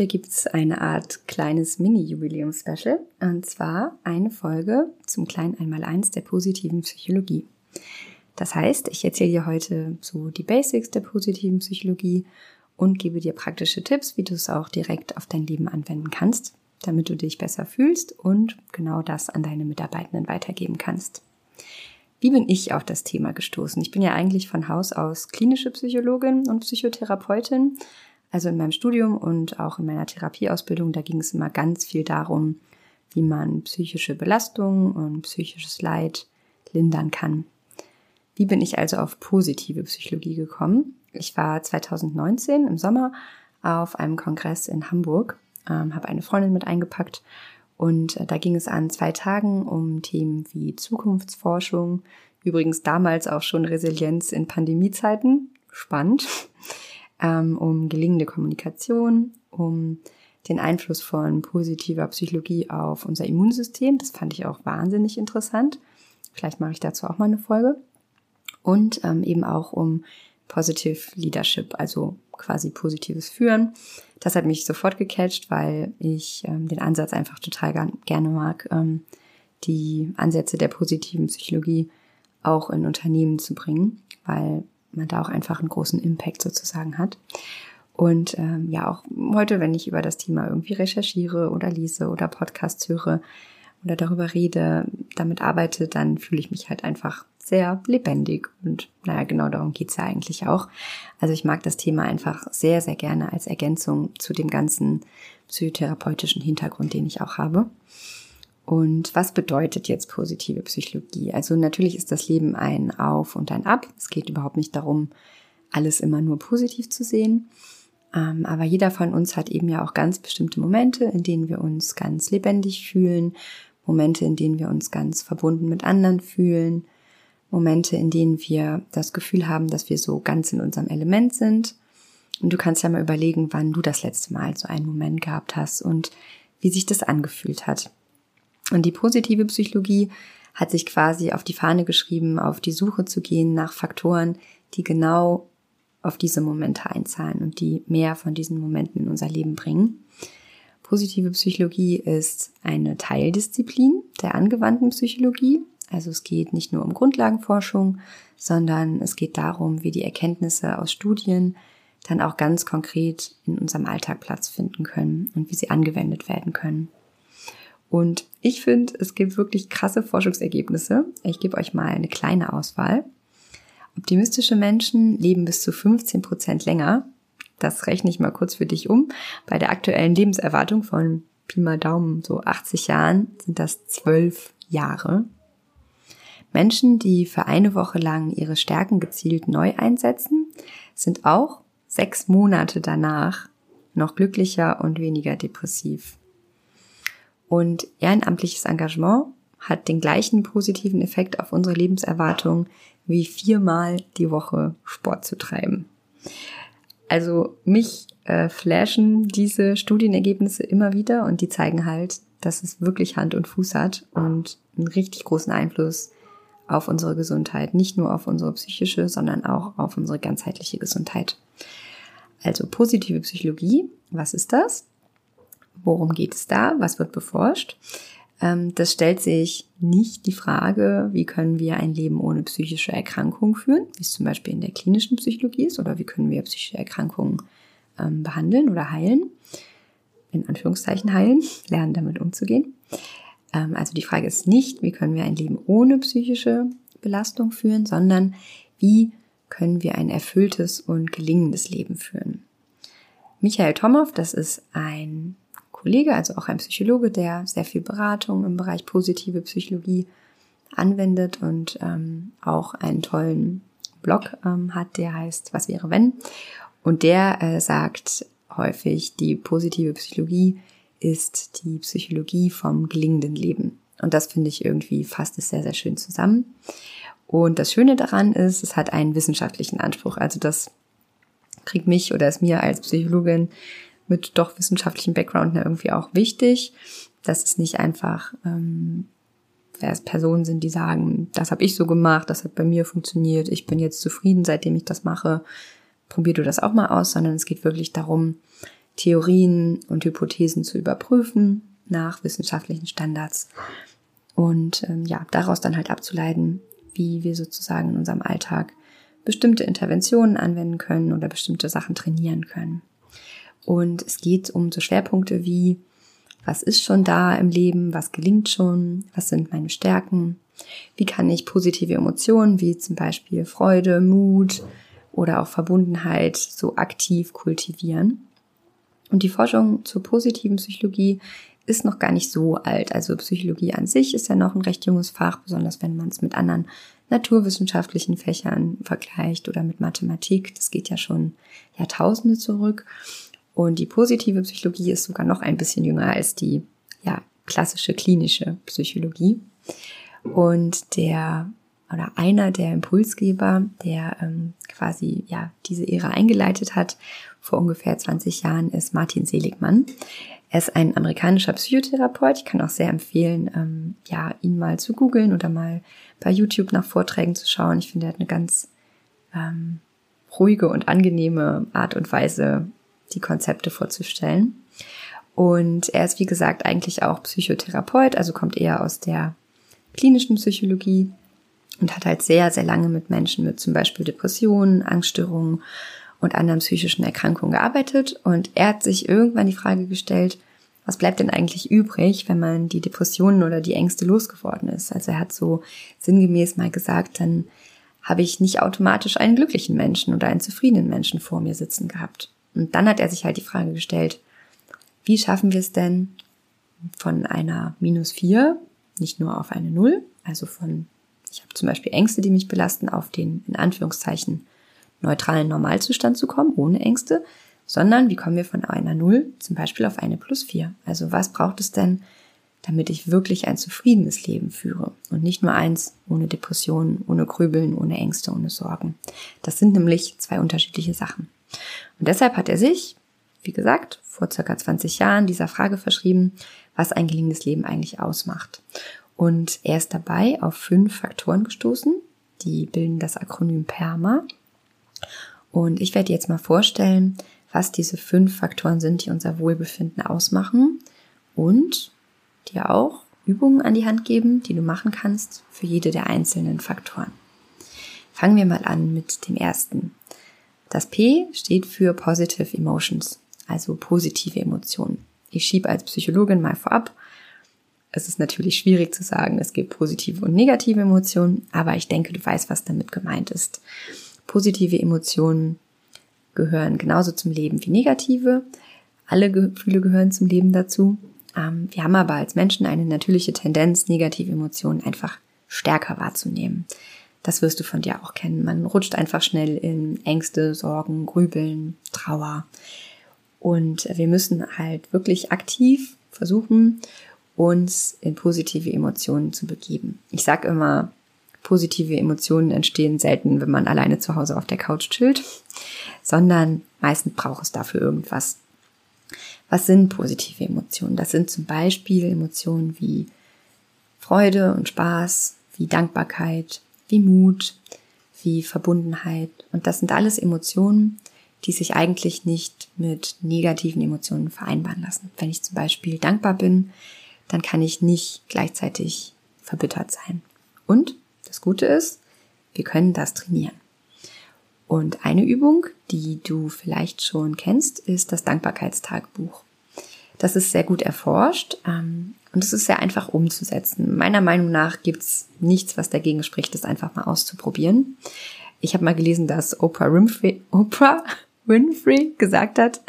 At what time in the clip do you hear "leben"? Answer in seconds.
15.46-15.68, 112.28-112.54, 149.28-149.54, 175.18-175.44, 231.94-232.20, 245.36-245.58, 251.70-251.96, 273.34-273.78, 317.50-317.92, 424.26-424.50, 437.44-437.64, 477.32-477.64, 480.28-480.52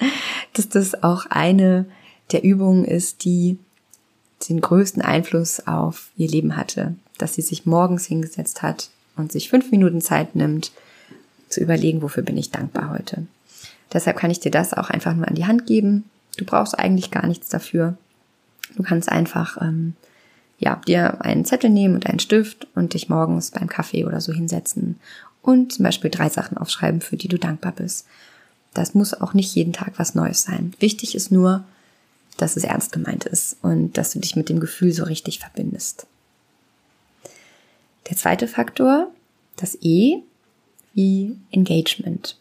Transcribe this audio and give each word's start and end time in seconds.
dass 0.53 0.67
das 0.67 1.03
auch 1.03 1.25
eine 1.27 1.85
der 2.33 2.43
Übungen 2.43 2.83
ist, 2.83 3.23
die 3.23 3.57
den 4.49 4.59
größten 4.59 5.01
Einfluss 5.01 5.65
auf 5.65 6.09
ihr 6.17 6.27
Leben 6.27 6.57
hatte. 6.57 6.95
Dass 7.17 7.35
sie 7.35 7.41
sich 7.41 7.65
morgens 7.65 8.05
hingesetzt 8.05 8.61
hat 8.61 8.89
und 9.15 9.31
sich 9.31 9.49
fünf 9.49 9.71
Minuten 9.71 10.01
Zeit 10.01 10.35
nimmt, 10.35 10.73
zu 11.47 11.61
überlegen, 11.61 12.01
wofür 12.01 12.23
bin 12.23 12.37
ich 12.37 12.51
dankbar 12.51 12.89
heute. 12.91 13.25
Deshalb 13.93 14.17
kann 14.17 14.31
ich 14.31 14.39
dir 14.41 14.51
das 14.51 14.73
auch 14.73 14.89
einfach 14.89 15.15
nur 15.15 15.27
an 15.27 15.35
die 15.35 15.45
Hand 15.45 15.65
geben. 15.65 16.05
Du 16.41 16.45
brauchst 16.47 16.79
eigentlich 16.79 17.11
gar 17.11 17.27
nichts 17.27 17.49
dafür. 17.49 17.97
Du 18.75 18.81
kannst 18.81 19.09
einfach 19.09 19.61
ähm, 19.61 19.93
ja, 20.57 20.81
dir 20.87 21.23
einen 21.23 21.45
Zettel 21.45 21.69
nehmen 21.69 21.93
und 21.93 22.07
einen 22.07 22.17
Stift 22.17 22.67
und 22.73 22.95
dich 22.95 23.09
morgens 23.09 23.51
beim 23.51 23.67
Kaffee 23.67 24.05
oder 24.05 24.21
so 24.21 24.33
hinsetzen 24.33 24.99
und 25.43 25.73
zum 25.73 25.83
Beispiel 25.83 26.09
drei 26.09 26.29
Sachen 26.29 26.57
aufschreiben, 26.57 26.99
für 26.99 27.15
die 27.15 27.27
du 27.27 27.37
dankbar 27.37 27.73
bist. 27.73 28.07
Das 28.73 28.95
muss 28.95 29.13
auch 29.13 29.35
nicht 29.35 29.53
jeden 29.53 29.71
Tag 29.71 29.93
was 29.97 30.15
Neues 30.15 30.41
sein. 30.41 30.73
Wichtig 30.79 31.13
ist 31.13 31.31
nur, 31.31 31.63
dass 32.37 32.57
es 32.57 32.63
ernst 32.63 32.91
gemeint 32.91 33.25
ist 33.25 33.57
und 33.61 33.95
dass 33.99 34.09
du 34.09 34.19
dich 34.19 34.35
mit 34.35 34.49
dem 34.49 34.59
Gefühl 34.59 34.93
so 34.93 35.03
richtig 35.03 35.37
verbindest. 35.37 36.07
Der 38.09 38.17
zweite 38.17 38.47
Faktor, 38.47 39.11
das 39.57 39.77
E, 39.79 40.23
wie 40.95 41.37
Engagement. 41.51 42.35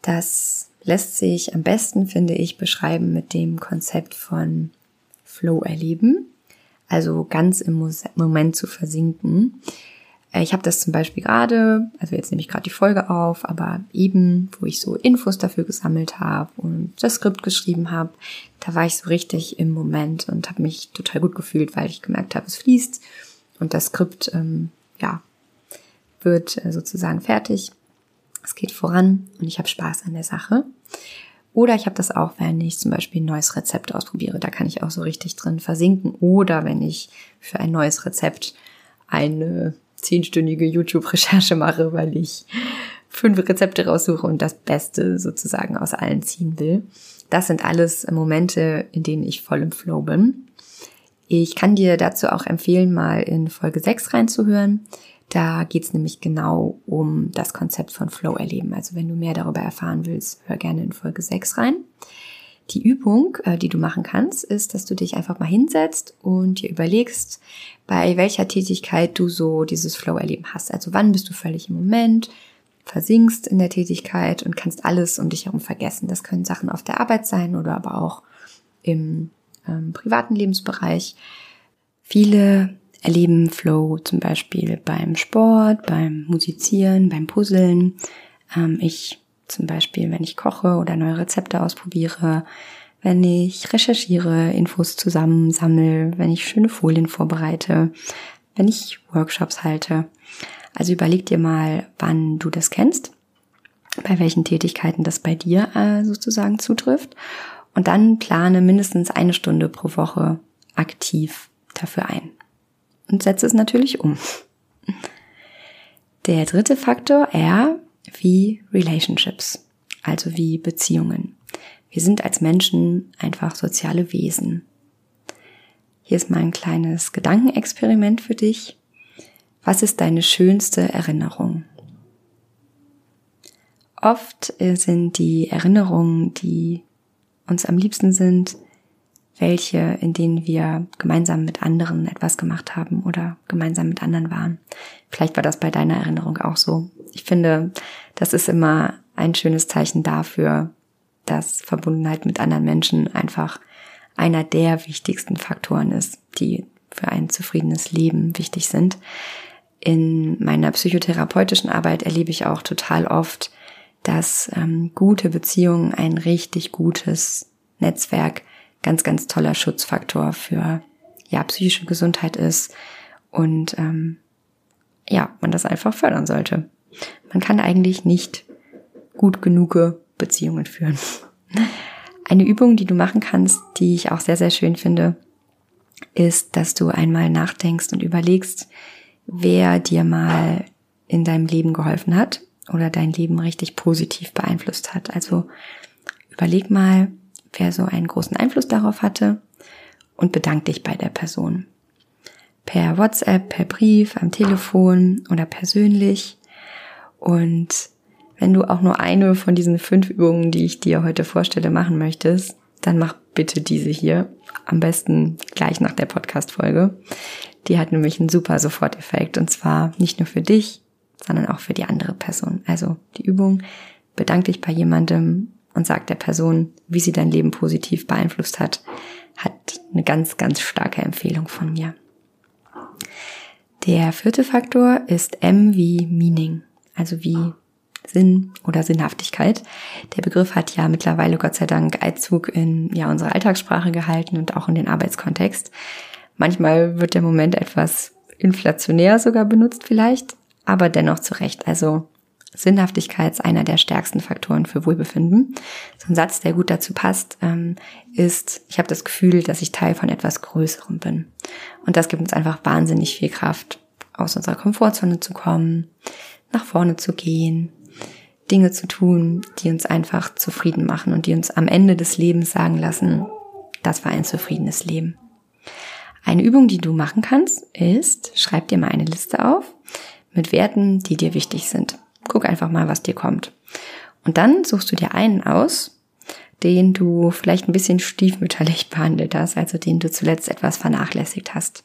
Das 0.00 0.68
lässt 0.84 1.16
sich 1.16 1.54
am 1.54 1.62
besten, 1.62 2.06
finde 2.06 2.34
ich, 2.34 2.58
beschreiben 2.58 3.12
mit 3.12 3.34
dem 3.34 3.58
Konzept 3.58 4.14
von 4.14 4.70
Flow 5.24 5.62
erleben, 5.62 6.26
also 6.88 7.24
ganz 7.24 7.60
im 7.60 7.90
Moment 8.14 8.56
zu 8.56 8.66
versinken. 8.66 9.60
Äh, 10.32 10.42
ich 10.42 10.52
habe 10.52 10.62
das 10.62 10.80
zum 10.80 10.92
Beispiel 10.92 11.22
gerade, 11.22 11.90
also 11.98 12.14
jetzt 12.14 12.30
nehme 12.30 12.40
ich 12.40 12.48
gerade 12.48 12.64
die 12.64 12.70
Folge 12.70 13.08
auf, 13.10 13.48
aber 13.48 13.80
eben, 13.92 14.50
wo 14.60 14.66
ich 14.66 14.80
so 14.80 14.96
Infos 14.96 15.38
dafür 15.38 15.64
gesammelt 15.64 16.20
habe 16.20 16.50
und 16.56 16.92
das 17.00 17.14
Skript 17.14 17.42
geschrieben 17.42 17.90
habe, 17.90 18.10
da 18.60 18.74
war 18.74 18.84
ich 18.84 18.96
so 18.96 19.08
richtig 19.08 19.58
im 19.58 19.70
Moment 19.70 20.28
und 20.28 20.50
habe 20.50 20.62
mich 20.62 20.90
total 20.90 21.20
gut 21.20 21.34
gefühlt, 21.34 21.76
weil 21.76 21.88
ich 21.88 22.02
gemerkt 22.02 22.34
habe, 22.34 22.46
es 22.46 22.56
fließt 22.56 23.00
und 23.60 23.74
das 23.74 23.86
Skript, 23.86 24.30
ähm, 24.34 24.70
ja, 25.00 25.22
wird 26.22 26.64
äh, 26.64 26.72
sozusagen 26.72 27.20
fertig. 27.20 27.72
Es 28.44 28.54
geht 28.54 28.72
voran 28.72 29.28
und 29.40 29.46
ich 29.46 29.58
habe 29.58 29.68
Spaß 29.68 30.04
an 30.06 30.14
der 30.14 30.22
Sache. 30.22 30.64
Oder 31.54 31.74
ich 31.76 31.86
habe 31.86 31.94
das 31.94 32.10
auch, 32.10 32.32
wenn 32.38 32.60
ich 32.60 32.78
zum 32.78 32.90
Beispiel 32.90 33.22
ein 33.22 33.26
neues 33.26 33.56
Rezept 33.56 33.94
ausprobiere. 33.94 34.38
Da 34.40 34.50
kann 34.50 34.66
ich 34.66 34.82
auch 34.82 34.90
so 34.90 35.02
richtig 35.02 35.36
drin 35.36 35.60
versinken. 35.60 36.14
Oder 36.20 36.64
wenn 36.64 36.82
ich 36.82 37.08
für 37.38 37.60
ein 37.60 37.70
neues 37.70 38.04
Rezept 38.04 38.54
eine 39.06 39.74
zehnstündige 39.94 40.66
YouTube-Recherche 40.66 41.56
mache, 41.56 41.92
weil 41.92 42.16
ich 42.16 42.44
fünf 43.08 43.38
Rezepte 43.38 43.86
raussuche 43.86 44.26
und 44.26 44.42
das 44.42 44.54
Beste 44.54 45.18
sozusagen 45.18 45.76
aus 45.76 45.94
allen 45.94 46.22
ziehen 46.22 46.58
will. 46.58 46.82
Das 47.30 47.46
sind 47.46 47.64
alles 47.64 48.06
Momente, 48.10 48.86
in 48.90 49.04
denen 49.04 49.22
ich 49.22 49.42
voll 49.42 49.62
im 49.62 49.72
Flow 49.72 50.02
bin. 50.02 50.48
Ich 51.28 51.54
kann 51.54 51.76
dir 51.76 51.96
dazu 51.96 52.28
auch 52.28 52.44
empfehlen, 52.44 52.92
mal 52.92 53.22
in 53.22 53.48
Folge 53.48 53.80
6 53.80 54.12
reinzuhören. 54.12 54.80
Da 55.34 55.64
geht 55.64 55.82
es 55.82 55.92
nämlich 55.92 56.20
genau 56.20 56.78
um 56.86 57.32
das 57.32 57.52
Konzept 57.52 57.90
von 57.90 58.08
Flow 58.08 58.36
erleben. 58.36 58.72
Also 58.72 58.94
wenn 58.94 59.08
du 59.08 59.16
mehr 59.16 59.34
darüber 59.34 59.60
erfahren 59.60 60.06
willst, 60.06 60.40
hör 60.46 60.56
gerne 60.56 60.84
in 60.84 60.92
Folge 60.92 61.22
6 61.22 61.58
rein. 61.58 61.74
Die 62.70 62.80
Übung, 62.80 63.36
äh, 63.42 63.58
die 63.58 63.68
du 63.68 63.76
machen 63.76 64.04
kannst, 64.04 64.44
ist, 64.44 64.74
dass 64.74 64.84
du 64.84 64.94
dich 64.94 65.16
einfach 65.16 65.40
mal 65.40 65.46
hinsetzt 65.46 66.14
und 66.22 66.62
dir 66.62 66.70
überlegst, 66.70 67.40
bei 67.88 68.16
welcher 68.16 68.46
Tätigkeit 68.46 69.18
du 69.18 69.28
so 69.28 69.64
dieses 69.64 69.96
Flow-Erleben 69.96 70.54
hast. 70.54 70.72
Also 70.72 70.92
wann 70.92 71.10
bist 71.10 71.28
du 71.28 71.32
völlig 71.32 71.68
im 71.68 71.74
Moment, 71.74 72.30
versinkst 72.84 73.48
in 73.48 73.58
der 73.58 73.70
Tätigkeit 73.70 74.44
und 74.44 74.54
kannst 74.54 74.84
alles 74.84 75.18
um 75.18 75.30
dich 75.30 75.46
herum 75.46 75.58
vergessen. 75.58 76.06
Das 76.06 76.22
können 76.22 76.44
Sachen 76.44 76.70
auf 76.70 76.84
der 76.84 77.00
Arbeit 77.00 77.26
sein 77.26 77.56
oder 77.56 77.74
aber 77.74 78.00
auch 78.00 78.22
im 78.82 79.30
ähm, 79.66 79.92
privaten 79.92 80.36
Lebensbereich. 80.36 81.16
Viele 82.04 82.76
erleben 83.04 83.50
Flow 83.50 83.98
zum 83.98 84.18
Beispiel 84.18 84.80
beim 84.82 85.14
Sport, 85.14 85.86
beim 85.86 86.24
Musizieren, 86.26 87.10
beim 87.10 87.26
Puzzeln. 87.26 87.96
Ähm, 88.56 88.78
ich 88.80 89.22
zum 89.46 89.66
Beispiel, 89.66 90.10
wenn 90.10 90.22
ich 90.22 90.36
koche 90.36 90.76
oder 90.76 90.96
neue 90.96 91.18
Rezepte 91.18 91.62
ausprobiere, 91.62 92.44
wenn 93.02 93.22
ich 93.22 93.72
recherchiere, 93.74 94.52
Infos 94.52 94.96
zusammensammle, 94.96 96.12
wenn 96.16 96.32
ich 96.32 96.48
schöne 96.48 96.70
Folien 96.70 97.06
vorbereite, 97.06 97.92
wenn 98.56 98.68
ich 98.68 99.00
Workshops 99.12 99.62
halte. 99.62 100.06
Also 100.74 100.94
überleg 100.94 101.26
dir 101.26 101.38
mal, 101.38 101.86
wann 101.98 102.38
du 102.38 102.48
das 102.48 102.70
kennst, 102.70 103.12
bei 104.02 104.18
welchen 104.18 104.44
Tätigkeiten 104.44 105.04
das 105.04 105.18
bei 105.18 105.34
dir 105.34 105.68
äh, 105.76 106.04
sozusagen 106.04 106.58
zutrifft 106.58 107.14
und 107.74 107.86
dann 107.86 108.18
plane 108.18 108.62
mindestens 108.62 109.10
eine 109.10 109.34
Stunde 109.34 109.68
pro 109.68 109.94
Woche 109.98 110.40
aktiv 110.74 111.50
dafür 111.74 112.08
ein 112.08 112.30
und 113.10 113.22
setze 113.22 113.46
es 113.46 113.54
natürlich 113.54 114.00
um. 114.00 114.18
Der 116.26 116.44
dritte 116.46 116.76
Faktor, 116.76 117.28
R, 117.32 117.78
wie 118.20 118.62
Relationships, 118.72 119.66
also 120.02 120.36
wie 120.36 120.58
Beziehungen. 120.58 121.36
Wir 121.90 122.02
sind 122.02 122.24
als 122.24 122.40
Menschen 122.40 123.12
einfach 123.18 123.54
soziale 123.54 124.12
Wesen. 124.12 124.64
Hier 126.02 126.16
ist 126.16 126.30
mal 126.30 126.40
ein 126.40 126.50
kleines 126.50 127.12
Gedankenexperiment 127.12 128.20
für 128.20 128.34
dich. 128.34 128.78
Was 129.62 129.82
ist 129.82 130.00
deine 130.00 130.22
schönste 130.22 130.92
Erinnerung? 130.92 131.64
Oft 134.00 134.52
sind 134.58 135.16
die 135.18 135.48
Erinnerungen, 135.48 136.34
die 136.34 136.82
uns 137.46 137.64
am 137.64 137.78
liebsten 137.78 138.12
sind, 138.12 138.56
welche, 139.38 139.98
in 140.00 140.12
denen 140.12 140.46
wir 140.46 140.86
gemeinsam 140.98 141.44
mit 141.44 141.62
anderen 141.62 142.06
etwas 142.06 142.36
gemacht 142.36 142.76
haben 142.76 143.02
oder 143.02 143.36
gemeinsam 143.48 143.88
mit 143.88 144.02
anderen 144.02 144.30
waren. 144.30 144.58
Vielleicht 145.10 145.36
war 145.36 145.42
das 145.42 145.58
bei 145.58 145.70
deiner 145.70 145.96
Erinnerung 145.96 146.38
auch 146.38 146.56
so. 146.56 146.90
Ich 147.12 147.24
finde, 147.24 147.72
das 148.14 148.32
ist 148.32 148.48
immer 148.48 148.94
ein 149.16 149.34
schönes 149.34 149.66
Zeichen 149.66 150.02
dafür, 150.02 150.70
dass 151.26 151.62
Verbundenheit 151.62 152.26
mit 152.26 152.38
anderen 152.38 152.64
Menschen 152.64 153.12
einfach 153.14 153.60
einer 154.16 154.44
der 154.44 154.86
wichtigsten 154.86 155.36
Faktoren 155.36 155.90
ist, 155.90 156.18
die 156.38 156.66
für 156.90 157.08
ein 157.08 157.28
zufriedenes 157.28 157.92
Leben 157.92 158.38
wichtig 158.38 158.68
sind. 158.68 158.98
In 159.80 160.42
meiner 160.42 160.70
psychotherapeutischen 160.70 161.68
Arbeit 161.68 162.04
erlebe 162.04 162.30
ich 162.30 162.46
auch 162.46 162.62
total 162.62 163.06
oft, 163.06 163.50
dass 164.02 164.50
ähm, 164.54 164.92
gute 164.94 165.30
Beziehungen 165.30 165.92
ein 165.92 166.18
richtig 166.18 166.72
gutes 166.72 167.50
Netzwerk 167.80 168.42
ganz, 168.84 169.02
ganz 169.02 169.26
toller 169.26 169.54
Schutzfaktor 169.54 170.32
für 170.32 170.82
ja, 171.28 171.42
psychische 171.42 171.86
Gesundheit 171.86 172.36
ist 172.36 172.74
und 173.30 173.76
ähm, 173.78 174.18
ja, 175.08 175.36
man 175.40 175.50
das 175.50 175.66
einfach 175.66 175.92
fördern 175.92 176.26
sollte. 176.26 176.68
Man 177.32 177.40
kann 177.40 177.58
eigentlich 177.58 178.04
nicht 178.04 178.44
gut 179.16 179.42
genug 179.42 179.76
Beziehungen 180.18 180.66
führen. 180.66 180.98
Eine 182.28 182.44
Übung, 182.44 182.76
die 182.76 182.84
du 182.84 182.94
machen 182.94 183.20
kannst, 183.20 183.60
die 183.78 183.94
ich 183.94 184.12
auch 184.12 184.20
sehr, 184.20 184.36
sehr 184.36 184.50
schön 184.50 184.76
finde, 184.76 185.16
ist, 186.14 186.56
dass 186.56 186.74
du 186.74 186.88
einmal 186.88 187.30
nachdenkst 187.30 187.88
und 187.92 188.02
überlegst, 188.02 188.68
wer 189.26 189.78
dir 189.78 190.04
mal 190.04 190.64
in 191.06 191.24
deinem 191.24 191.46
Leben 191.46 191.72
geholfen 191.72 192.14
hat 192.16 192.42
oder 192.72 192.90
dein 192.90 193.12
Leben 193.12 193.38
richtig 193.38 193.76
positiv 193.76 194.32
beeinflusst 194.32 194.94
hat. 194.94 195.14
Also 195.14 195.48
überleg 196.30 196.70
mal, 196.70 197.08
wer 197.58 197.72
so 197.72 197.84
einen 197.84 198.06
großen 198.06 198.36
Einfluss 198.36 198.68
darauf 198.68 199.02
hatte 199.02 199.40
und 200.16 200.32
bedank 200.32 200.66
dich 200.66 200.82
bei 200.82 200.94
der 200.94 201.08
Person. 201.08 201.66
Per 202.66 202.96
WhatsApp, 202.96 203.48
per 203.50 203.64
Brief, 203.64 204.16
am 204.16 204.30
Telefon 204.30 205.24
oder 205.30 205.44
persönlich. 205.44 206.38
Und 207.18 207.90
wenn 208.38 208.54
du 208.54 208.64
auch 208.64 208.80
nur 208.80 209.00
eine 209.00 209.34
von 209.34 209.54
diesen 209.54 209.78
fünf 209.78 210.10
Übungen, 210.10 210.50
die 210.50 210.64
ich 210.64 210.80
dir 210.80 211.02
heute 211.02 211.24
vorstelle, 211.24 211.70
machen 211.70 211.98
möchtest, 211.98 212.56
dann 212.80 212.98
mach 212.98 213.14
bitte 213.34 213.60
diese 213.60 213.90
hier. 213.90 214.28
Am 214.66 214.80
besten 214.80 215.36
gleich 215.54 215.80
nach 215.80 215.92
der 215.92 216.06
Podcast-Folge. 216.06 216.96
Die 217.68 217.78
hat 217.78 217.92
nämlich 217.92 218.20
einen 218.20 218.28
super 218.28 218.58
Soforteffekt 218.58 219.38
und 219.38 219.50
zwar 219.50 219.92
nicht 219.98 220.18
nur 220.18 220.26
für 220.26 220.42
dich, 220.42 220.82
sondern 221.26 221.46
auch 221.46 221.60
für 221.60 221.74
die 221.74 221.84
andere 221.84 222.12
Person. 222.12 222.62
Also 222.66 222.96
die 223.16 223.24
Übung, 223.24 223.62
bedank 224.16 224.44
dich 224.44 224.60
bei 224.60 224.72
jemandem 224.72 225.53
und 225.74 225.86
sag 225.86 226.06
der 226.06 226.14
Person, 226.14 226.72
wie 226.88 227.00
sie 227.00 227.12
dein 227.12 227.30
Leben 227.30 227.50
positiv 227.50 228.06
beeinflusst 228.06 228.60
hat. 228.60 228.82
hat 229.36 229.80
eine 229.92 230.04
ganz, 230.04 230.36
ganz 230.36 230.60
starke 230.60 231.02
Empfehlung 231.02 231.48
von 231.48 231.72
mir. 231.72 231.94
Der 233.86 234.12
vierte 234.12 234.44
Faktor 234.44 235.02
ist 235.08 235.42
M 235.42 235.74
wie 235.74 236.06
Meaning, 236.06 236.62
also 236.94 237.22
wie 237.22 237.52
Sinn 238.06 238.52
oder 238.66 238.82
Sinnhaftigkeit. 238.82 239.62
Der 240.16 240.22
Begriff 240.22 240.54
hat 240.54 240.76
ja 240.76 240.88
mittlerweile 240.88 241.36
Gott 241.36 241.54
sei 241.54 241.66
Dank 241.66 242.02
Einzug 242.02 242.48
in 242.48 242.94
ja 242.94 243.10
unsere 243.10 243.34
Alltagssprache 243.34 243.90
gehalten 243.90 244.36
und 244.36 244.56
auch 244.56 244.68
in 244.68 244.74
den 244.74 244.88
Arbeitskontext. 244.88 245.70
Manchmal 246.36 247.00
wird 247.00 247.14
der 247.14 247.22
Moment 247.22 247.54
etwas 247.54 248.12
inflationär 248.38 249.18
sogar 249.18 249.44
benutzt 249.44 249.84
vielleicht, 249.84 250.36
aber 250.64 250.88
dennoch 250.88 251.18
zu 251.18 251.34
Recht. 251.34 251.66
Also 251.66 252.08
Sinnhaftigkeit 252.54 253.32
ist 253.32 253.44
einer 253.44 253.64
der 253.64 253.76
stärksten 253.76 254.20
Faktoren 254.20 254.66
für 254.66 254.86
Wohlbefinden. 254.86 255.54
So 255.98 256.08
ein 256.08 256.14
Satz, 256.14 256.40
der 256.40 256.52
gut 256.52 256.70
dazu 256.70 256.94
passt, 256.94 257.38
ähm, 257.42 257.76
ist, 258.14 258.62
ich 258.68 258.78
habe 258.78 258.88
das 258.88 259.04
Gefühl, 259.04 259.42
dass 259.42 259.62
ich 259.62 259.72
Teil 259.72 259.94
von 259.94 260.08
etwas 260.08 260.40
Größerem 260.40 260.98
bin. 260.98 261.26
Und 261.86 261.96
das 261.96 262.08
gibt 262.08 262.22
uns 262.22 262.32
einfach 262.32 262.58
wahnsinnig 262.64 263.16
viel 263.16 263.28
Kraft, 263.28 263.80
aus 264.12 264.36
unserer 264.36 264.54
Komfortzone 264.54 265.20
zu 265.20 265.34
kommen, 265.34 265.88
nach 266.52 266.64
vorne 266.64 266.96
zu 266.96 267.12
gehen, 267.12 267.72
Dinge 268.50 268.70
zu 268.70 268.86
tun, 268.86 269.42
die 269.58 269.70
uns 269.70 269.86
einfach 269.86 270.34
zufrieden 270.34 270.86
machen 270.86 271.12
und 271.12 271.26
die 271.26 271.34
uns 271.34 271.50
am 271.50 271.66
Ende 271.66 271.96
des 271.96 272.18
Lebens 272.18 272.52
sagen 272.52 272.78
lassen, 272.78 273.26
das 273.82 274.04
war 274.04 274.12
ein 274.12 274.24
zufriedenes 274.24 274.84
Leben. 274.84 275.18
Eine 276.24 276.42
Übung, 276.42 276.68
die 276.68 276.78
du 276.78 276.92
machen 276.92 277.22
kannst, 277.22 277.64
ist, 277.74 278.32
schreib 278.38 278.68
dir 278.68 278.78
mal 278.78 278.88
eine 278.88 279.04
Liste 279.04 279.44
auf 279.44 279.74
mit 280.32 280.52
Werten, 280.52 281.00
die 281.00 281.16
dir 281.16 281.34
wichtig 281.34 281.68
sind. 281.68 281.98
Guck 282.28 282.46
einfach 282.46 282.70
mal, 282.70 282.88
was 282.88 283.02
dir 283.02 283.14
kommt. 283.14 283.52
Und 284.24 284.38
dann 284.38 284.64
suchst 284.64 284.90
du 284.90 284.96
dir 284.96 285.14
einen 285.14 285.42
aus, 285.42 285.98
den 286.62 286.94
du 286.94 287.30
vielleicht 287.30 287.68
ein 287.68 287.72
bisschen 287.72 287.98
stiefmütterlich 287.98 288.88
behandelt 288.90 289.34
hast, 289.34 289.56
also 289.56 289.78
den 289.78 289.98
du 289.98 290.10
zuletzt 290.10 290.48
etwas 290.48 290.76
vernachlässigt 290.76 291.54
hast. 291.54 291.84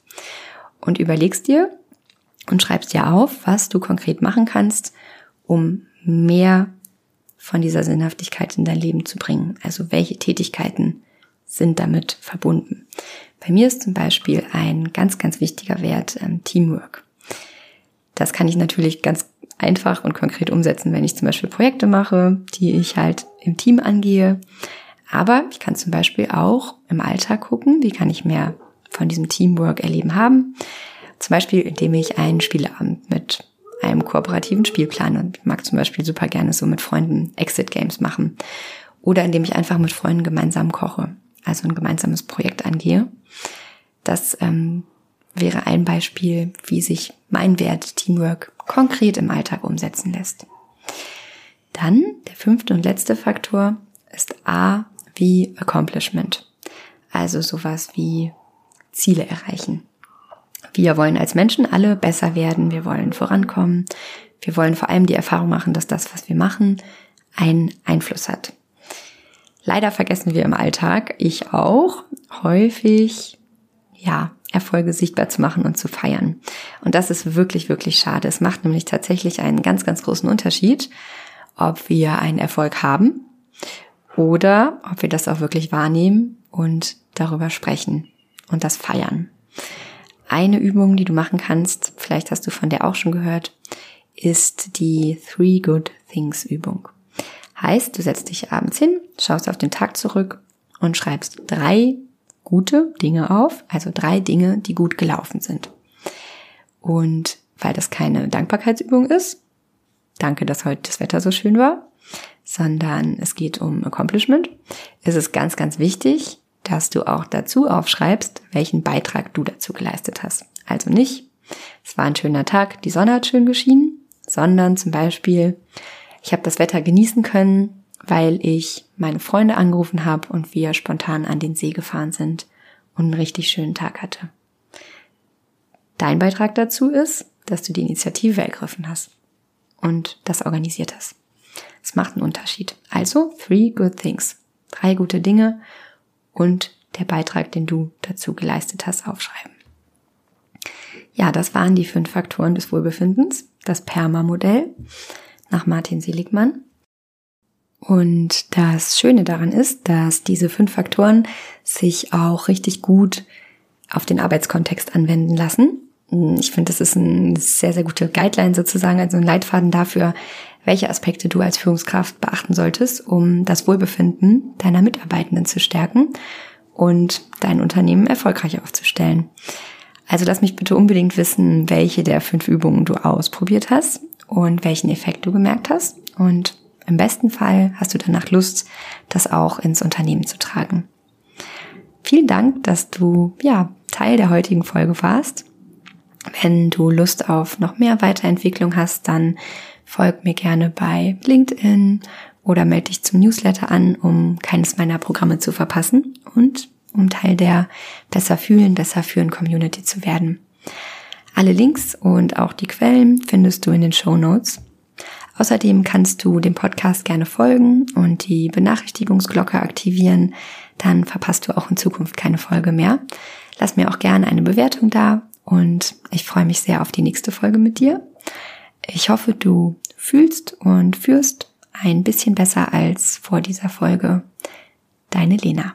Und 0.81 0.99
überlegst 0.99 1.47
dir 1.47 1.69
und 2.49 2.61
schreibst 2.61 2.93
dir 2.93 3.11
auf, 3.11 3.45
was 3.45 3.69
du 3.69 3.79
konkret 3.79 4.21
machen 4.21 4.45
kannst, 4.45 4.93
um 5.45 5.85
mehr 6.03 6.67
von 7.37 7.61
dieser 7.61 7.83
Sinnhaftigkeit 7.83 8.57
in 8.57 8.65
dein 8.65 8.79
Leben 8.79 9.05
zu 9.05 9.17
bringen. 9.17 9.55
Also 9.61 9.91
welche 9.91 10.17
Tätigkeiten 10.17 11.03
sind 11.45 11.79
damit 11.79 12.17
verbunden. 12.21 12.87
Bei 13.39 13.51
mir 13.51 13.67
ist 13.67 13.81
zum 13.81 13.93
Beispiel 13.93 14.43
ein 14.51 14.93
ganz, 14.93 15.17
ganz 15.17 15.41
wichtiger 15.41 15.81
Wert 15.81 16.17
ähm, 16.21 16.43
Teamwork. 16.43 17.03
Das 18.19 18.33
kann 18.33 18.49
ich 18.49 18.57
natürlich 18.57 19.01
ganz 19.01 19.29
einfach 19.57 20.03
und 20.03 20.13
konkret 20.13 20.49
umsetzen, 20.49 20.91
wenn 20.91 21.05
ich 21.05 21.15
zum 21.15 21.25
Beispiel 21.25 21.49
Projekte 21.49 21.87
mache, 21.87 22.41
die 22.55 22.75
ich 22.75 22.97
halt 22.97 23.25
im 23.39 23.55
Team 23.55 23.79
angehe. 23.79 24.41
Aber 25.09 25.45
ich 25.51 25.59
kann 25.59 25.75
zum 25.75 25.91
Beispiel 25.91 26.27
auch 26.29 26.75
im 26.89 26.99
Alltag 26.99 27.39
gucken, 27.39 27.81
wie 27.81 27.91
kann 27.91 28.09
ich 28.09 28.25
mehr 28.25 28.55
von 28.89 29.07
diesem 29.07 29.29
Teamwork 29.29 29.79
erleben 29.79 30.15
haben. 30.15 30.55
Zum 31.19 31.33
Beispiel, 31.33 31.61
indem 31.61 31.93
ich 31.93 32.17
einen 32.17 32.41
Spieleabend 32.41 33.09
mit 33.09 33.45
einem 33.81 34.03
kooperativen 34.03 34.65
Spielplan 34.65 35.15
und 35.15 35.45
mag 35.45 35.65
zum 35.65 35.77
Beispiel 35.77 36.03
super 36.03 36.27
gerne 36.27 36.51
so 36.51 36.65
mit 36.65 36.81
Freunden 36.81 37.31
Exit 37.37 37.71
Games 37.71 38.01
machen. 38.01 38.37
Oder 39.01 39.23
indem 39.23 39.45
ich 39.45 39.55
einfach 39.55 39.77
mit 39.77 39.93
Freunden 39.93 40.23
gemeinsam 40.23 40.73
koche, 40.73 41.15
also 41.45 41.69
ein 41.69 41.75
gemeinsames 41.75 42.23
Projekt 42.23 42.65
angehe. 42.65 43.07
Das 44.03 44.37
ähm, 44.41 44.83
wäre 45.35 45.67
ein 45.67 45.85
Beispiel, 45.85 46.53
wie 46.65 46.81
sich 46.81 47.13
mein 47.29 47.59
Wert 47.59 47.95
Teamwork 47.95 48.51
konkret 48.57 49.17
im 49.17 49.31
Alltag 49.31 49.63
umsetzen 49.63 50.13
lässt. 50.13 50.45
Dann 51.73 52.03
der 52.27 52.35
fünfte 52.35 52.73
und 52.73 52.83
letzte 52.83 53.15
Faktor 53.15 53.77
ist 54.11 54.35
A 54.47 54.85
wie 55.15 55.53
Accomplishment. 55.57 56.45
Also 57.11 57.41
sowas 57.41 57.89
wie 57.95 58.31
Ziele 58.91 59.27
erreichen. 59.27 59.83
Wir 60.73 60.97
wollen 60.97 61.17
als 61.17 61.35
Menschen 61.35 61.65
alle 61.65 61.95
besser 61.95 62.35
werden, 62.35 62.71
wir 62.71 62.85
wollen 62.85 63.13
vorankommen, 63.13 63.85
wir 64.41 64.55
wollen 64.55 64.75
vor 64.75 64.89
allem 64.89 65.05
die 65.05 65.15
Erfahrung 65.15 65.49
machen, 65.49 65.73
dass 65.73 65.87
das, 65.87 66.13
was 66.13 66.29
wir 66.29 66.35
machen, 66.35 66.81
einen 67.35 67.73
Einfluss 67.85 68.29
hat. 68.29 68.53
Leider 69.63 69.91
vergessen 69.91 70.33
wir 70.33 70.43
im 70.43 70.53
Alltag, 70.53 71.15
ich 71.17 71.53
auch, 71.53 72.03
häufig, 72.43 73.37
ja, 73.95 74.31
Erfolge 74.51 74.93
sichtbar 74.93 75.29
zu 75.29 75.41
machen 75.41 75.63
und 75.63 75.77
zu 75.77 75.87
feiern. 75.87 76.39
Und 76.81 76.95
das 76.95 77.11
ist 77.11 77.35
wirklich, 77.35 77.69
wirklich 77.69 77.99
schade. 77.99 78.27
Es 78.27 78.41
macht 78.41 78.63
nämlich 78.63 78.85
tatsächlich 78.85 79.41
einen 79.41 79.61
ganz, 79.61 79.85
ganz 79.85 80.01
großen 80.01 80.29
Unterschied, 80.29 80.89
ob 81.55 81.89
wir 81.89 82.19
einen 82.19 82.39
Erfolg 82.39 82.81
haben 82.81 83.25
oder 84.15 84.81
ob 84.89 85.01
wir 85.01 85.09
das 85.09 85.27
auch 85.27 85.39
wirklich 85.39 85.71
wahrnehmen 85.71 86.37
und 86.49 86.97
darüber 87.13 87.49
sprechen 87.49 88.07
und 88.51 88.63
das 88.63 88.77
feiern. 88.77 89.29
Eine 90.27 90.59
Übung, 90.59 90.95
die 90.95 91.05
du 91.05 91.13
machen 91.13 91.39
kannst, 91.39 91.93
vielleicht 91.97 92.31
hast 92.31 92.45
du 92.45 92.51
von 92.51 92.69
der 92.69 92.85
auch 92.85 92.95
schon 92.95 93.11
gehört, 93.11 93.55
ist 94.15 94.79
die 94.79 95.19
Three 95.27 95.59
Good 95.59 95.91
Things 96.11 96.45
Übung. 96.45 96.89
Heißt, 97.61 97.97
du 97.97 98.01
setzt 98.01 98.29
dich 98.29 98.51
abends 98.51 98.77
hin, 98.77 98.99
schaust 99.19 99.49
auf 99.49 99.57
den 99.57 99.71
Tag 99.71 99.97
zurück 99.97 100.41
und 100.79 100.97
schreibst 100.97 101.41
drei 101.47 101.95
gute 102.49 102.93
Dinge 103.01 103.29
auf, 103.29 103.63
also 103.67 103.91
drei 103.93 104.19
Dinge, 104.19 104.57
die 104.57 104.73
gut 104.73 104.97
gelaufen 104.97 105.39
sind. 105.39 105.69
Und 106.81 107.37
weil 107.57 107.73
das 107.73 107.89
keine 107.89 108.27
Dankbarkeitsübung 108.27 109.05
ist, 109.05 109.43
danke, 110.17 110.45
dass 110.45 110.65
heute 110.65 110.81
das 110.83 110.99
Wetter 110.99 111.21
so 111.21 111.31
schön 111.31 111.57
war, 111.57 111.87
sondern 112.43 113.17
es 113.19 113.35
geht 113.35 113.61
um 113.61 113.83
Accomplishment, 113.83 114.49
ist 115.03 115.15
es 115.15 115.31
ganz, 115.31 115.55
ganz 115.55 115.77
wichtig, 115.77 116.39
dass 116.63 116.89
du 116.89 117.07
auch 117.07 117.25
dazu 117.25 117.67
aufschreibst, 117.67 118.41
welchen 118.51 118.81
Beitrag 118.81 119.33
du 119.33 119.43
dazu 119.43 119.71
geleistet 119.71 120.23
hast. 120.23 120.45
Also 120.65 120.89
nicht, 120.89 121.29
es 121.85 121.97
war 121.97 122.05
ein 122.05 122.15
schöner 122.15 122.45
Tag, 122.45 122.81
die 122.81 122.89
Sonne 122.89 123.13
hat 123.13 123.27
schön 123.27 123.45
geschienen, 123.45 124.07
sondern 124.27 124.77
zum 124.77 124.91
Beispiel, 124.91 125.59
ich 126.23 126.31
habe 126.31 126.43
das 126.43 126.59
Wetter 126.59 126.81
genießen 126.81 127.23
können, 127.23 127.78
weil 128.05 128.39
ich 128.45 128.85
meine 128.97 129.19
Freunde 129.19 129.57
angerufen 129.57 130.05
habe 130.05 130.29
und 130.29 130.53
wir 130.53 130.73
spontan 130.73 131.25
an 131.25 131.39
den 131.39 131.55
See 131.55 131.71
gefahren 131.71 132.11
sind 132.11 132.47
und 132.95 133.05
einen 133.05 133.13
richtig 133.13 133.49
schönen 133.49 133.75
Tag 133.75 134.01
hatte. 134.01 134.29
Dein 135.97 136.19
Beitrag 136.19 136.55
dazu 136.55 136.89
ist, 136.89 137.25
dass 137.45 137.61
du 137.61 137.73
die 137.73 137.81
Initiative 137.81 138.41
ergriffen 138.41 138.87
hast 138.87 139.11
und 139.77 140.19
das 140.23 140.41
organisiert 140.41 140.95
hast. 140.95 141.15
Es 141.83 141.95
macht 141.95 142.13
einen 142.13 142.23
Unterschied. 142.23 142.75
Also, 142.89 143.33
three 143.39 143.71
good 143.71 143.97
things. 143.97 144.37
Drei 144.71 144.93
gute 144.93 145.19
Dinge 145.19 145.61
und 146.33 146.75
der 146.97 147.05
Beitrag, 147.05 147.51
den 147.51 147.65
du 147.65 147.91
dazu 148.01 148.33
geleistet 148.33 148.87
hast, 148.87 149.07
aufschreiben. 149.07 149.51
Ja, 151.13 151.31
das 151.31 151.53
waren 151.53 151.75
die 151.75 151.85
fünf 151.85 152.11
Faktoren 152.11 152.55
des 152.55 152.71
Wohlbefindens, 152.71 153.49
das 153.65 153.81
PERMA-Modell 153.81 154.73
nach 155.49 155.65
Martin 155.65 156.01
Seligmann. 156.01 156.63
Und 157.79 158.57
das 158.57 158.99
Schöne 158.99 159.23
daran 159.23 159.51
ist, 159.51 159.87
dass 159.87 160.23
diese 160.23 160.49
fünf 160.49 160.73
Faktoren 160.73 161.27
sich 161.63 162.13
auch 162.13 162.47
richtig 162.47 162.81
gut 162.81 163.23
auf 163.89 164.05
den 164.05 164.19
Arbeitskontext 164.19 164.95
anwenden 164.95 165.35
lassen. 165.35 165.77
Ich 166.39 166.51
finde, 166.51 166.71
das 166.71 166.81
ist 166.81 166.97
eine 166.97 167.39
sehr, 167.39 167.73
sehr 167.73 167.83
gute 167.83 168.09
Guideline 168.09 168.55
sozusagen, 168.55 168.99
also 168.99 169.17
ein 169.17 169.23
Leitfaden 169.23 169.71
dafür, 169.71 170.13
welche 170.65 170.89
Aspekte 170.89 171.29
du 171.29 171.39
als 171.41 171.57
Führungskraft 171.57 172.19
beachten 172.19 172.53
solltest, 172.53 173.07
um 173.07 173.45
das 173.45 173.67
Wohlbefinden 173.67 174.55
deiner 174.57 174.81
Mitarbeitenden 174.81 175.45
zu 175.45 175.59
stärken 175.59 176.09
und 176.73 177.21
dein 177.39 177.61
Unternehmen 177.61 178.07
erfolgreich 178.07 178.61
aufzustellen. 178.61 179.29
Also 180.07 180.25
lass 180.25 180.41
mich 180.41 180.55
bitte 180.55 180.75
unbedingt 180.75 181.17
wissen, 181.17 181.69
welche 181.69 182.03
der 182.03 182.19
fünf 182.19 182.47
Übungen 182.47 182.85
du 182.85 182.95
ausprobiert 182.95 183.69
hast 183.69 184.01
und 184.27 184.65
welchen 184.65 184.89
Effekt 184.89 185.25
du 185.25 185.31
gemerkt 185.31 185.69
hast. 185.69 185.97
Und 186.17 186.58
im 186.89 186.97
besten 186.97 187.29
Fall 187.29 187.73
hast 187.75 187.93
du 187.93 187.97
danach 187.97 188.31
Lust, 188.31 188.67
das 189.07 189.31
auch 189.31 189.59
ins 189.59 189.81
Unternehmen 189.81 190.25
zu 190.25 190.37
tragen. 190.37 190.87
Vielen 192.03 192.27
Dank, 192.27 192.63
dass 192.63 192.89
du 192.89 193.35
ja 193.41 193.71
Teil 193.91 194.17
der 194.17 194.29
heutigen 194.29 194.63
Folge 194.63 195.01
warst. 195.01 195.45
Wenn 196.41 196.69
du 196.69 196.89
Lust 196.89 197.29
auf 197.29 197.59
noch 197.59 197.77
mehr 197.77 198.01
Weiterentwicklung 198.01 198.75
hast, 198.75 199.07
dann 199.07 199.37
folg 199.85 200.23
mir 200.23 200.33
gerne 200.33 200.69
bei 200.69 201.17
LinkedIn 201.23 202.01
oder 202.43 202.65
melde 202.65 202.89
dich 202.89 203.03
zum 203.03 203.19
Newsletter 203.19 203.71
an, 203.71 203.95
um 203.95 204.39
keines 204.39 204.77
meiner 204.77 204.97
Programme 204.97 205.39
zu 205.39 205.51
verpassen 205.51 206.15
und 206.35 206.69
um 206.93 207.09
Teil 207.09 207.35
der 207.35 207.69
Besser 208.09 208.37
fühlen, 208.37 208.73
besser 208.73 209.03
führen 209.03 209.29
Community 209.29 209.83
zu 209.83 210.03
werden. 210.03 210.39
Alle 211.35 211.53
Links 211.53 211.95
und 211.95 212.37
auch 212.37 212.53
die 212.53 212.67
Quellen 212.67 213.21
findest 213.21 213.65
du 213.65 213.71
in 213.71 213.81
den 213.81 213.91
Show 213.91 214.17
Notes. 214.17 214.61
Außerdem 215.39 215.85
kannst 215.85 216.23
du 216.25 216.41
dem 216.41 216.53
Podcast 216.53 217.05
gerne 217.05 217.25
folgen 217.25 217.85
und 217.95 218.27
die 218.27 218.49
Benachrichtigungsglocke 218.49 219.61
aktivieren. 219.61 220.35
Dann 220.77 221.05
verpasst 221.05 221.47
du 221.47 221.57
auch 221.57 221.71
in 221.71 221.77
Zukunft 221.77 222.17
keine 222.17 222.37
Folge 222.37 222.73
mehr. 222.73 222.99
Lass 223.57 223.77
mir 223.77 223.89
auch 223.89 223.99
gerne 223.99 224.27
eine 224.27 224.41
Bewertung 224.41 224.89
da 224.89 225.23
und 225.45 225.95
ich 226.11 226.25
freue 226.25 226.45
mich 226.45 226.59
sehr 226.59 226.81
auf 226.81 226.91
die 226.91 227.01
nächste 227.01 227.31
Folge 227.31 227.57
mit 227.57 227.79
dir. 227.79 228.05
Ich 228.85 229.09
hoffe, 229.09 229.33
du 229.33 229.79
fühlst 229.95 230.57
und 230.59 230.97
führst 230.97 231.51
ein 231.71 232.03
bisschen 232.03 232.35
besser 232.35 232.73
als 232.73 233.17
vor 233.17 233.39
dieser 233.39 233.69
Folge. 233.69 234.23
Deine 235.09 235.37
Lena. 235.37 235.73